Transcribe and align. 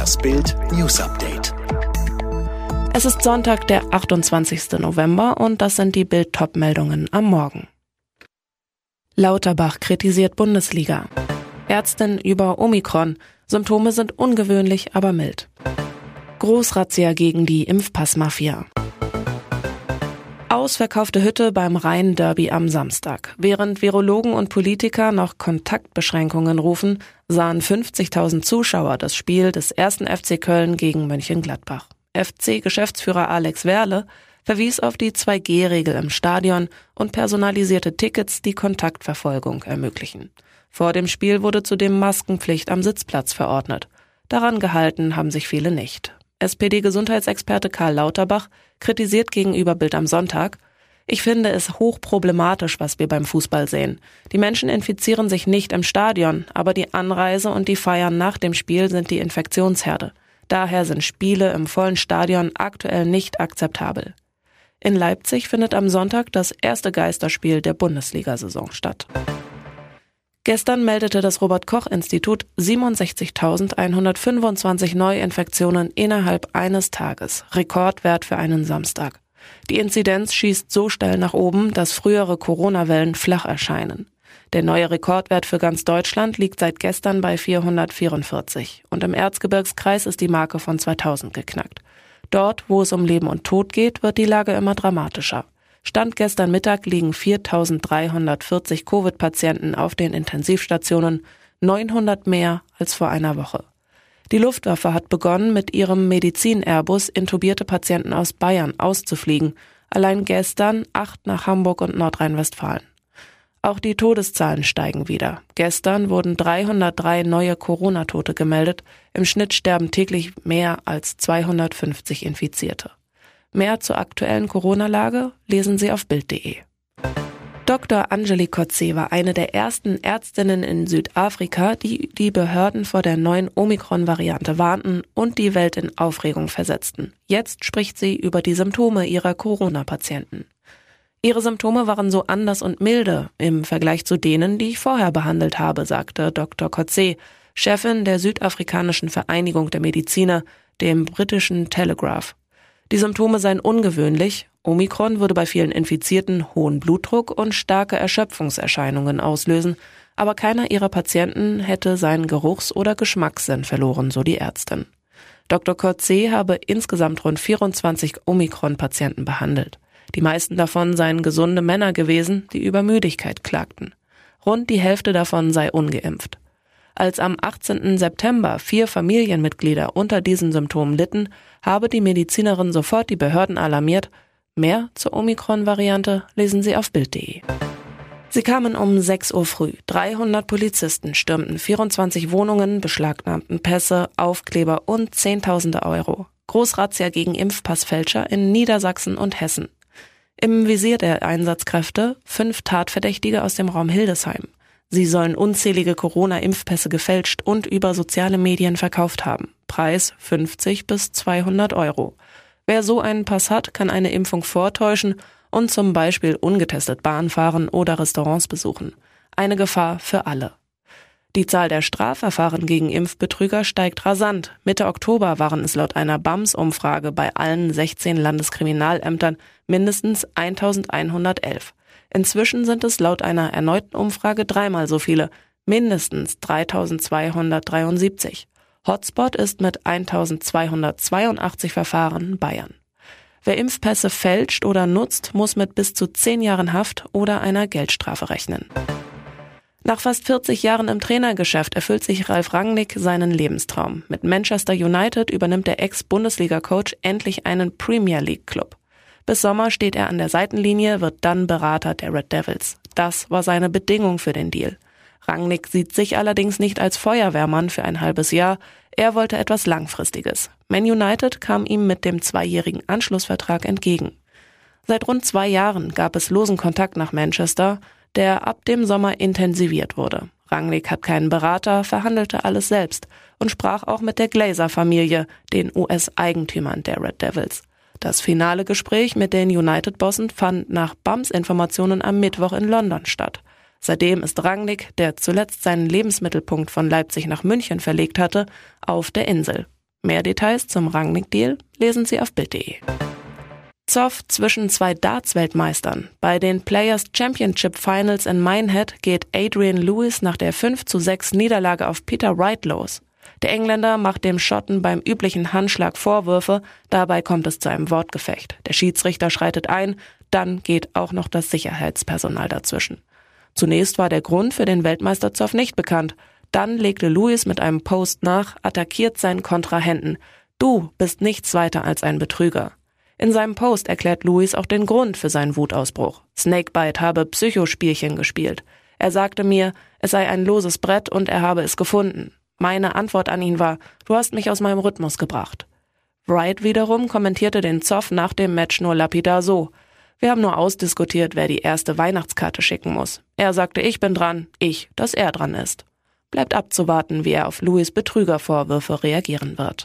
Das 0.00 0.16
Bild 0.16 0.56
News 0.72 0.98
Update. 0.98 1.52
Es 2.94 3.04
ist 3.04 3.22
Sonntag, 3.22 3.68
der 3.68 3.92
28. 3.92 4.78
November 4.78 5.36
und 5.38 5.60
das 5.60 5.76
sind 5.76 5.94
die 5.94 6.06
Bild 6.06 6.34
meldungen 6.56 7.06
am 7.12 7.26
Morgen. 7.26 7.68
Lauterbach 9.14 9.78
kritisiert 9.78 10.36
Bundesliga. 10.36 11.06
Ärztin 11.68 12.16
über 12.16 12.58
Omikron. 12.58 13.18
Symptome 13.46 13.92
sind 13.92 14.18
ungewöhnlich, 14.18 14.94
aber 14.94 15.12
mild. 15.12 15.50
Großrazzia 16.38 17.12
gegen 17.12 17.44
die 17.44 17.64
Impfpassmafia. 17.64 18.64
Ausverkaufte 20.50 21.22
Hütte 21.22 21.52
beim 21.52 21.76
Rhein-Derby 21.76 22.50
am 22.50 22.68
Samstag. 22.68 23.36
Während 23.38 23.82
Virologen 23.82 24.32
und 24.32 24.48
Politiker 24.48 25.12
noch 25.12 25.38
Kontaktbeschränkungen 25.38 26.58
rufen, 26.58 26.98
sahen 27.28 27.60
50.000 27.60 28.42
Zuschauer 28.42 28.98
das 28.98 29.14
Spiel 29.14 29.52
des 29.52 29.70
ersten 29.70 30.08
FC 30.08 30.40
Köln 30.40 30.76
gegen 30.76 31.06
Mönchengladbach. 31.06 31.86
FC-Geschäftsführer 32.16 33.28
Alex 33.30 33.64
Werle 33.64 34.08
verwies 34.42 34.80
auf 34.80 34.96
die 34.96 35.12
2G-Regel 35.12 35.94
im 35.94 36.10
Stadion 36.10 36.68
und 36.96 37.12
personalisierte 37.12 37.96
Tickets, 37.96 38.42
die 38.42 38.54
Kontaktverfolgung 38.54 39.62
ermöglichen. 39.62 40.30
Vor 40.68 40.92
dem 40.92 41.06
Spiel 41.06 41.42
wurde 41.42 41.62
zudem 41.62 42.00
Maskenpflicht 42.00 42.72
am 42.72 42.82
Sitzplatz 42.82 43.32
verordnet. 43.32 43.86
Daran 44.28 44.58
gehalten 44.58 45.14
haben 45.14 45.30
sich 45.30 45.46
viele 45.46 45.70
nicht. 45.70 46.12
SPD-Gesundheitsexperte 46.40 47.70
Karl 47.70 47.94
Lauterbach 47.94 48.48
kritisiert 48.80 49.30
gegenüber 49.30 49.74
Bild 49.74 49.94
am 49.94 50.06
Sonntag, 50.06 50.58
ich 51.12 51.22
finde 51.22 51.50
es 51.50 51.80
hochproblematisch, 51.80 52.78
was 52.78 53.00
wir 53.00 53.08
beim 53.08 53.24
Fußball 53.24 53.68
sehen. 53.68 54.00
Die 54.30 54.38
Menschen 54.38 54.68
infizieren 54.68 55.28
sich 55.28 55.48
nicht 55.48 55.72
im 55.72 55.82
Stadion, 55.82 56.44
aber 56.54 56.72
die 56.72 56.94
Anreise 56.94 57.50
und 57.50 57.66
die 57.66 57.74
Feiern 57.74 58.16
nach 58.16 58.38
dem 58.38 58.54
Spiel 58.54 58.88
sind 58.88 59.10
die 59.10 59.18
Infektionsherde. 59.18 60.12
Daher 60.46 60.84
sind 60.84 61.02
Spiele 61.02 61.52
im 61.52 61.66
vollen 61.66 61.96
Stadion 61.96 62.52
aktuell 62.54 63.06
nicht 63.06 63.40
akzeptabel. 63.40 64.14
In 64.78 64.94
Leipzig 64.94 65.48
findet 65.48 65.74
am 65.74 65.88
Sonntag 65.88 66.30
das 66.30 66.52
erste 66.52 66.92
Geisterspiel 66.92 67.60
der 67.60 67.74
Bundesliga-Saison 67.74 68.70
statt. 68.70 69.08
Gestern 70.44 70.86
meldete 70.86 71.20
das 71.20 71.42
Robert 71.42 71.66
Koch 71.66 71.86
Institut 71.86 72.46
67.125 72.58 74.96
Neuinfektionen 74.96 75.90
innerhalb 75.94 76.48
eines 76.54 76.90
Tages, 76.90 77.44
Rekordwert 77.52 78.24
für 78.24 78.38
einen 78.38 78.64
Samstag. 78.64 79.20
Die 79.68 79.78
Inzidenz 79.78 80.32
schießt 80.32 80.72
so 80.72 80.88
schnell 80.88 81.18
nach 81.18 81.34
oben, 81.34 81.74
dass 81.74 81.92
frühere 81.92 82.38
Corona-Wellen 82.38 83.14
flach 83.14 83.44
erscheinen. 83.44 84.06
Der 84.54 84.62
neue 84.62 84.90
Rekordwert 84.90 85.44
für 85.44 85.58
ganz 85.58 85.84
Deutschland 85.84 86.38
liegt 86.38 86.58
seit 86.58 86.80
gestern 86.80 87.20
bei 87.20 87.36
444 87.36 88.84
und 88.88 89.04
im 89.04 89.12
Erzgebirgskreis 89.12 90.06
ist 90.06 90.22
die 90.22 90.28
Marke 90.28 90.58
von 90.58 90.78
2000 90.78 91.34
geknackt. 91.34 91.80
Dort, 92.30 92.64
wo 92.68 92.80
es 92.80 92.94
um 92.94 93.04
Leben 93.04 93.26
und 93.26 93.44
Tod 93.44 93.74
geht, 93.74 94.02
wird 94.02 94.16
die 94.16 94.24
Lage 94.24 94.52
immer 94.52 94.74
dramatischer. 94.74 95.44
Stand 95.82 96.16
gestern 96.16 96.50
Mittag 96.50 96.86
liegen 96.86 97.12
4.340 97.12 98.84
Covid-Patienten 98.84 99.74
auf 99.74 99.94
den 99.94 100.12
Intensivstationen, 100.12 101.24
900 101.60 102.26
mehr 102.26 102.62
als 102.78 102.94
vor 102.94 103.08
einer 103.08 103.36
Woche. 103.36 103.64
Die 104.32 104.38
Luftwaffe 104.38 104.94
hat 104.94 105.08
begonnen, 105.08 105.52
mit 105.52 105.74
ihrem 105.74 106.06
Medizin-Airbus 106.08 107.08
intubierte 107.08 107.64
Patienten 107.64 108.12
aus 108.12 108.32
Bayern 108.32 108.74
auszufliegen. 108.78 109.54
Allein 109.90 110.24
gestern 110.24 110.84
acht 110.92 111.26
nach 111.26 111.46
Hamburg 111.46 111.80
und 111.80 111.96
Nordrhein-Westfalen. 111.98 112.82
Auch 113.62 113.78
die 113.78 113.96
Todeszahlen 113.96 114.62
steigen 114.62 115.08
wieder. 115.08 115.42
Gestern 115.54 116.08
wurden 116.08 116.36
303 116.36 117.24
neue 117.24 117.56
Corona-Tote 117.56 118.32
gemeldet. 118.32 118.84
Im 119.12 119.24
Schnitt 119.24 119.52
sterben 119.52 119.90
täglich 119.90 120.32
mehr 120.44 120.78
als 120.86 121.16
250 121.18 122.24
Infizierte. 122.24 122.92
Mehr 123.52 123.80
zur 123.80 123.98
aktuellen 123.98 124.46
Corona-Lage 124.46 125.32
lesen 125.48 125.76
Sie 125.76 125.90
auf 125.90 126.06
Bild.de. 126.06 126.56
Dr. 127.66 128.10
Angeli 128.10 128.46
Kotze 128.46 128.94
war 128.94 129.12
eine 129.12 129.34
der 129.34 129.54
ersten 129.54 130.02
Ärztinnen 130.02 130.62
in 130.62 130.86
Südafrika, 130.86 131.76
die 131.76 132.08
die 132.08 132.30
Behörden 132.30 132.84
vor 132.84 133.02
der 133.02 133.16
neuen 133.16 133.50
Omikron-Variante 133.54 134.58
warnten 134.58 135.02
und 135.14 135.38
die 135.38 135.54
Welt 135.54 135.76
in 135.76 135.96
Aufregung 135.98 136.48
versetzten. 136.48 137.12
Jetzt 137.28 137.64
spricht 137.64 137.98
sie 137.98 138.16
über 138.16 138.40
die 138.40 138.54
Symptome 138.54 139.06
ihrer 139.06 139.34
Corona-Patienten. 139.34 140.46
Ihre 141.22 141.42
Symptome 141.42 141.86
waren 141.86 142.10
so 142.10 142.24
anders 142.28 142.62
und 142.62 142.80
milde 142.80 143.30
im 143.36 143.64
Vergleich 143.64 144.04
zu 144.04 144.16
denen, 144.16 144.58
die 144.58 144.70
ich 144.70 144.78
vorher 144.78 145.12
behandelt 145.12 145.58
habe, 145.58 145.86
sagte 145.86 146.32
Dr. 146.32 146.70
Kotze, 146.70 147.16
Chefin 147.54 148.04
der 148.04 148.18
südafrikanischen 148.20 149.10
Vereinigung 149.10 149.70
der 149.70 149.80
Mediziner, 149.80 150.44
dem 150.80 151.04
britischen 151.04 151.68
Telegraph. 151.68 152.34
Die 152.92 152.98
Symptome 152.98 153.38
seien 153.38 153.60
ungewöhnlich. 153.60 154.48
Omikron 154.62 155.20
würde 155.20 155.34
bei 155.34 155.46
vielen 155.46 155.70
Infizierten 155.70 156.54
hohen 156.54 156.80
Blutdruck 156.80 157.30
und 157.30 157.54
starke 157.54 157.96
Erschöpfungserscheinungen 157.96 159.20
auslösen, 159.20 159.76
aber 160.16 160.34
keiner 160.34 160.70
ihrer 160.70 160.88
Patienten 160.88 161.60
hätte 161.60 161.96
seinen 161.96 162.26
Geruchs- 162.26 162.74
oder 162.74 162.94
Geschmackssinn 162.94 163.64
verloren, 163.64 164.10
so 164.10 164.22
die 164.22 164.38
Ärztin. 164.38 164.86
Dr. 165.48 165.76
Cortse 165.76 166.30
habe 166.30 166.56
insgesamt 166.66 167.24
rund 167.24 167.38
24 167.38 168.16
Omikron-Patienten 168.26 169.24
behandelt. 169.24 169.78
Die 170.14 170.20
meisten 170.20 170.56
davon 170.56 170.96
seien 170.96 171.22
gesunde 171.22 171.62
Männer 171.62 171.92
gewesen, 171.92 172.48
die 172.52 172.62
über 172.62 172.82
Müdigkeit 172.82 173.44
klagten. 173.44 173.94
Rund 174.44 174.68
die 174.68 174.80
Hälfte 174.80 175.12
davon 175.12 175.52
sei 175.52 175.70
ungeimpft. 175.70 176.38
Als 176.94 177.18
am 177.18 177.36
18. 177.40 177.98
September 177.98 178.58
vier 178.58 178.86
Familienmitglieder 178.86 179.96
unter 179.96 180.20
diesen 180.20 180.52
Symptomen 180.52 180.96
litten, 180.96 181.28
habe 181.62 181.88
die 181.88 182.00
Medizinerin 182.00 182.72
sofort 182.72 183.10
die 183.10 183.16
Behörden 183.16 183.58
alarmiert. 183.58 184.10
Mehr 184.56 184.90
zur 184.94 185.12
Omikron-Variante 185.14 186.24
lesen 186.34 186.62
Sie 186.62 186.76
auf 186.76 186.90
Bild.de. 186.92 187.42
Sie 188.32 188.42
kamen 188.42 188.76
um 188.76 189.00
6 189.00 189.32
Uhr 189.32 189.44
früh. 189.44 189.72
300 189.86 190.46
Polizisten 190.46 191.14
stürmten 191.14 191.58
24 191.58 192.30
Wohnungen, 192.30 192.80
beschlagnahmten 192.80 193.58
Pässe, 193.60 194.08
Aufkleber 194.16 194.82
und 194.86 195.14
Zehntausende 195.14 195.82
Euro. 195.82 196.26
Großrazzia 196.46 197.10
gegen 197.10 197.34
Impfpassfälscher 197.34 198.30
in 198.30 198.52
Niedersachsen 198.52 199.16
und 199.16 199.40
Hessen. 199.40 199.68
Im 200.40 200.66
Visier 200.66 200.96
der 200.96 201.22
Einsatzkräfte 201.22 202.16
fünf 202.24 202.62
Tatverdächtige 202.62 203.42
aus 203.42 203.56
dem 203.56 203.68
Raum 203.68 203.88
Hildesheim. 203.88 204.44
Sie 204.92 205.06
sollen 205.06 205.36
unzählige 205.36 205.94
Corona-Impfpässe 205.94 206.88
gefälscht 206.88 207.42
und 207.44 207.66
über 207.66 207.94
soziale 207.94 208.38
Medien 208.38 208.76
verkauft 208.76 209.24
haben. 209.24 209.54
Preis 209.68 210.14
50 210.18 210.88
bis 210.88 211.12
200 211.12 211.72
Euro. 211.74 212.16
Wer 212.66 212.82
so 212.82 213.00
einen 213.00 213.24
Pass 213.24 213.50
hat, 213.50 213.72
kann 213.72 213.88
eine 213.88 214.10
Impfung 214.10 214.42
vortäuschen 214.42 215.14
und 215.50 215.70
zum 215.70 215.92
Beispiel 215.92 216.34
ungetestet 216.34 217.04
Bahn 217.04 217.30
fahren 217.30 217.68
oder 217.68 218.00
Restaurants 218.00 218.48
besuchen. 218.48 218.94
Eine 219.36 219.54
Gefahr 219.54 220.00
für 220.00 220.26
alle. 220.26 220.52
Die 221.36 221.46
Zahl 221.46 221.68
der 221.68 221.80
Strafverfahren 221.80 222.66
gegen 222.66 222.90
Impfbetrüger 222.90 223.62
steigt 223.62 224.04
rasant. 224.04 224.50
Mitte 224.64 224.86
Oktober 224.86 225.38
waren 225.38 225.62
es 225.62 225.76
laut 225.76 225.94
einer 225.94 226.18
BAMS-Umfrage 226.18 227.12
bei 227.12 227.32
allen 227.34 227.72
16 227.72 228.16
Landeskriminalämtern 228.16 229.36
mindestens 229.68 230.26
1111. 230.34 231.72
Inzwischen 232.12 232.64
sind 232.64 232.82
es 232.82 232.98
laut 232.98 233.22
einer 233.22 233.52
erneuten 233.52 233.96
Umfrage 233.96 234.44
dreimal 234.44 234.88
so 234.88 234.98
viele, 234.98 235.30
mindestens 235.66 236.40
3273. 236.40 238.48
Hotspot 238.84 239.36
ist 239.36 239.60
mit 239.60 239.86
1282 239.86 241.72
Verfahren 241.72 242.38
Bayern. 242.38 242.74
Wer 243.44 243.56
Impfpässe 243.56 244.10
fälscht 244.10 244.64
oder 244.64 244.86
nutzt, 244.86 245.32
muss 245.32 245.54
mit 245.54 245.76
bis 245.76 245.94
zu 245.94 246.08
zehn 246.08 246.42
Jahren 246.42 246.72
Haft 246.72 247.04
oder 247.12 247.40
einer 247.40 247.68
Geldstrafe 247.68 248.30
rechnen. 248.30 248.66
Nach 249.82 250.00
fast 250.00 250.26
40 250.26 250.62
Jahren 250.62 250.88
im 250.88 251.00
Trainergeschäft 251.00 251.74
erfüllt 251.74 252.04
sich 252.04 252.28
Ralf 252.28 252.52
Rangnick 252.52 252.94
seinen 252.96 253.30
Lebenstraum. 253.30 254.02
Mit 254.08 254.24
Manchester 254.24 254.74
United 254.74 255.30
übernimmt 255.30 255.66
der 255.66 255.82
Ex-Bundesliga-Coach 255.82 256.96
endlich 257.00 257.46
einen 257.46 257.76
Premier 257.76 258.20
League-Club. 258.20 258.76
Bis 259.24 259.40
Sommer 259.40 259.70
steht 259.70 259.96
er 259.96 260.08
an 260.08 260.18
der 260.18 260.28
Seitenlinie, 260.28 261.00
wird 261.00 261.18
dann 261.22 261.46
Berater 261.46 261.94
der 261.94 262.12
Red 262.12 262.30
Devils. 262.30 262.76
Das 262.94 263.30
war 263.30 263.42
seine 263.42 263.70
Bedingung 263.70 264.18
für 264.18 264.34
den 264.34 264.50
Deal. 264.50 264.76
Rangnick 265.22 265.66
sieht 265.68 265.94
sich 265.94 266.16
allerdings 266.18 266.58
nicht 266.58 266.80
als 266.80 266.96
Feuerwehrmann 266.96 267.70
für 267.70 267.84
ein 267.84 268.00
halbes 268.00 268.32
Jahr. 268.32 268.58
Er 268.90 269.14
wollte 269.14 269.38
etwas 269.38 269.66
Langfristiges. 269.66 270.50
Man 270.68 270.84
United 270.84 271.40
kam 271.40 271.64
ihm 271.64 271.86
mit 271.86 272.04
dem 272.04 272.20
zweijährigen 272.20 272.82
Anschlussvertrag 272.86 273.64
entgegen. 273.64 274.12
Seit 274.86 275.06
rund 275.08 275.24
zwei 275.24 275.46
Jahren 275.46 275.92
gab 275.94 276.16
es 276.16 276.30
losen 276.30 276.56
Kontakt 276.56 276.96
nach 276.96 277.12
Manchester, 277.12 277.80
der 278.16 278.46
ab 278.46 278.64
dem 278.64 278.84
Sommer 278.84 279.20
intensiviert 279.20 279.96
wurde. 279.96 280.28
Rangnick 280.48 280.90
hat 280.90 281.02
keinen 281.02 281.28
Berater, 281.28 281.84
verhandelte 281.84 282.44
alles 282.44 282.68
selbst 282.68 283.06
und 283.38 283.50
sprach 283.50 283.84
auch 283.84 284.00
mit 284.00 284.18
der 284.18 284.28
Glazer-Familie, 284.28 285.26
den 285.52 285.70
US-Eigentümern 285.74 286.82
der 286.82 287.02
Red 287.02 287.22
Devils. 287.22 287.62
Das 288.00 288.20
finale 288.20 288.64
Gespräch 288.64 289.14
mit 289.14 289.32
den 289.32 289.50
United-Bossen 289.50 290.30
fand 290.30 290.70
nach 290.70 290.94
BAMS 290.94 291.30
Informationen 291.30 292.02
am 292.02 292.18
Mittwoch 292.18 292.52
in 292.52 292.68
London 292.68 293.04
statt. 293.06 293.42
Seitdem 293.80 294.22
ist 294.22 294.42
Rangnick, 294.42 294.90
der 294.96 295.16
zuletzt 295.16 295.62
seinen 295.62 295.88
Lebensmittelpunkt 295.88 296.70
von 296.70 296.90
Leipzig 296.90 297.26
nach 297.26 297.44
München 297.44 297.80
verlegt 297.80 298.18
hatte, 298.18 298.46
auf 298.80 299.10
der 299.10 299.28
Insel. 299.28 299.66
Mehr 300.02 300.22
Details 300.22 300.66
zum 300.66 300.88
Rangnick-Deal 300.88 301.58
lesen 301.78 302.06
Sie 302.06 302.20
auf 302.20 302.32
Bild.de. 302.32 302.76
Zoff 303.90 304.20
zwischen 304.28 304.68
zwei 304.68 304.94
Darts-Weltmeistern. 304.94 306.10
Bei 306.20 306.38
den 306.38 306.62
Players 306.62 307.06
Championship 307.12 307.76
Finals 307.76 308.24
in 308.24 308.40
Minehead 308.40 309.02
geht 309.02 309.26
Adrian 309.34 309.78
Lewis 309.78 310.22
nach 310.22 310.36
der 310.36 310.52
5 310.52 310.84
zu 310.84 311.00
6 311.00 311.32
Niederlage 311.32 311.88
auf 311.88 312.06
Peter 312.06 312.38
Wright 312.38 312.64
los. 312.64 313.02
Der 313.42 313.50
Engländer 313.50 313.98
macht 313.98 314.22
dem 314.22 314.38
Schotten 314.38 314.80
beim 314.80 315.00
üblichen 315.00 315.52
Handschlag 315.52 315.98
Vorwürfe, 315.98 316.62
dabei 316.88 317.20
kommt 317.20 317.48
es 317.48 317.58
zu 317.58 317.68
einem 317.68 317.90
Wortgefecht. 317.90 318.58
Der 318.64 318.74
Schiedsrichter 318.74 319.28
schreitet 319.28 319.68
ein, 319.68 319.96
dann 320.30 320.62
geht 320.62 320.94
auch 320.94 321.12
noch 321.12 321.26
das 321.26 321.50
Sicherheitspersonal 321.50 322.48
dazwischen. 322.48 323.02
Zunächst 323.54 323.98
war 323.98 324.08
der 324.08 324.20
Grund 324.20 324.54
für 324.54 324.66
den 324.66 324.84
Weltmeisterzoff 324.84 325.52
nicht 325.52 325.74
bekannt. 325.74 326.14
Dann 326.52 326.78
legte 326.78 327.08
Lewis 327.08 327.44
mit 327.44 327.58
einem 327.58 327.82
Post 327.82 328.22
nach, 328.22 328.54
attackiert 328.62 329.18
seinen 329.18 329.42
Kontrahenten. 329.42 330.16
Du 330.60 330.92
bist 330.96 331.22
nichts 331.22 331.54
weiter 331.54 331.84
als 331.84 332.04
ein 332.04 332.20
Betrüger. 332.20 332.70
In 333.20 333.32
seinem 333.32 333.54
Post 333.54 333.88
erklärt 333.90 334.24
Louis 334.24 334.54
auch 334.54 334.64
den 334.64 334.86
Grund 334.86 335.18
für 335.18 335.28
seinen 335.28 335.54
Wutausbruch. 335.54 336.22
Snakebite 336.38 337.02
habe 337.02 337.26
Psychospielchen 337.26 338.16
gespielt. 338.16 338.64
Er 338.98 339.10
sagte 339.10 339.44
mir, 339.44 339.74
es 339.98 340.12
sei 340.12 340.26
ein 340.26 340.46
loses 340.46 340.78
Brett 340.78 341.10
und 341.10 341.28
er 341.28 341.42
habe 341.42 341.60
es 341.60 341.76
gefunden. 341.76 342.32
Meine 342.56 342.94
Antwort 342.94 343.28
an 343.28 343.42
ihn 343.42 343.58
war, 343.58 343.78
du 344.06 344.14
hast 344.14 344.32
mich 344.32 344.48
aus 344.48 344.60
meinem 344.60 344.78
Rhythmus 344.78 345.18
gebracht. 345.18 345.66
Wright 346.26 346.62
wiederum 346.62 347.08
kommentierte 347.08 347.60
den 347.60 347.82
Zoff 347.82 348.10
nach 348.10 348.32
dem 348.32 348.54
Match 348.54 348.80
nur 348.80 348.94
lapidar 348.94 349.42
so. 349.42 349.68
Wir 350.18 350.30
haben 350.30 350.40
nur 350.40 350.56
ausdiskutiert, 350.56 351.36
wer 351.36 351.46
die 351.46 351.58
erste 351.58 351.98
Weihnachtskarte 351.98 352.62
schicken 352.62 352.94
muss. 352.94 353.20
Er 353.36 353.52
sagte, 353.52 353.82
ich 353.82 354.00
bin 354.00 354.14
dran, 354.14 354.46
ich, 354.58 354.88
dass 354.96 355.12
er 355.12 355.30
dran 355.30 355.52
ist. 355.52 355.84
Bleibt 356.30 356.54
abzuwarten, 356.54 357.26
wie 357.26 357.32
er 357.32 357.48
auf 357.48 357.60
Louis 357.60 357.90
Betrügervorwürfe 357.90 359.02
reagieren 359.02 359.58
wird. 359.58 359.84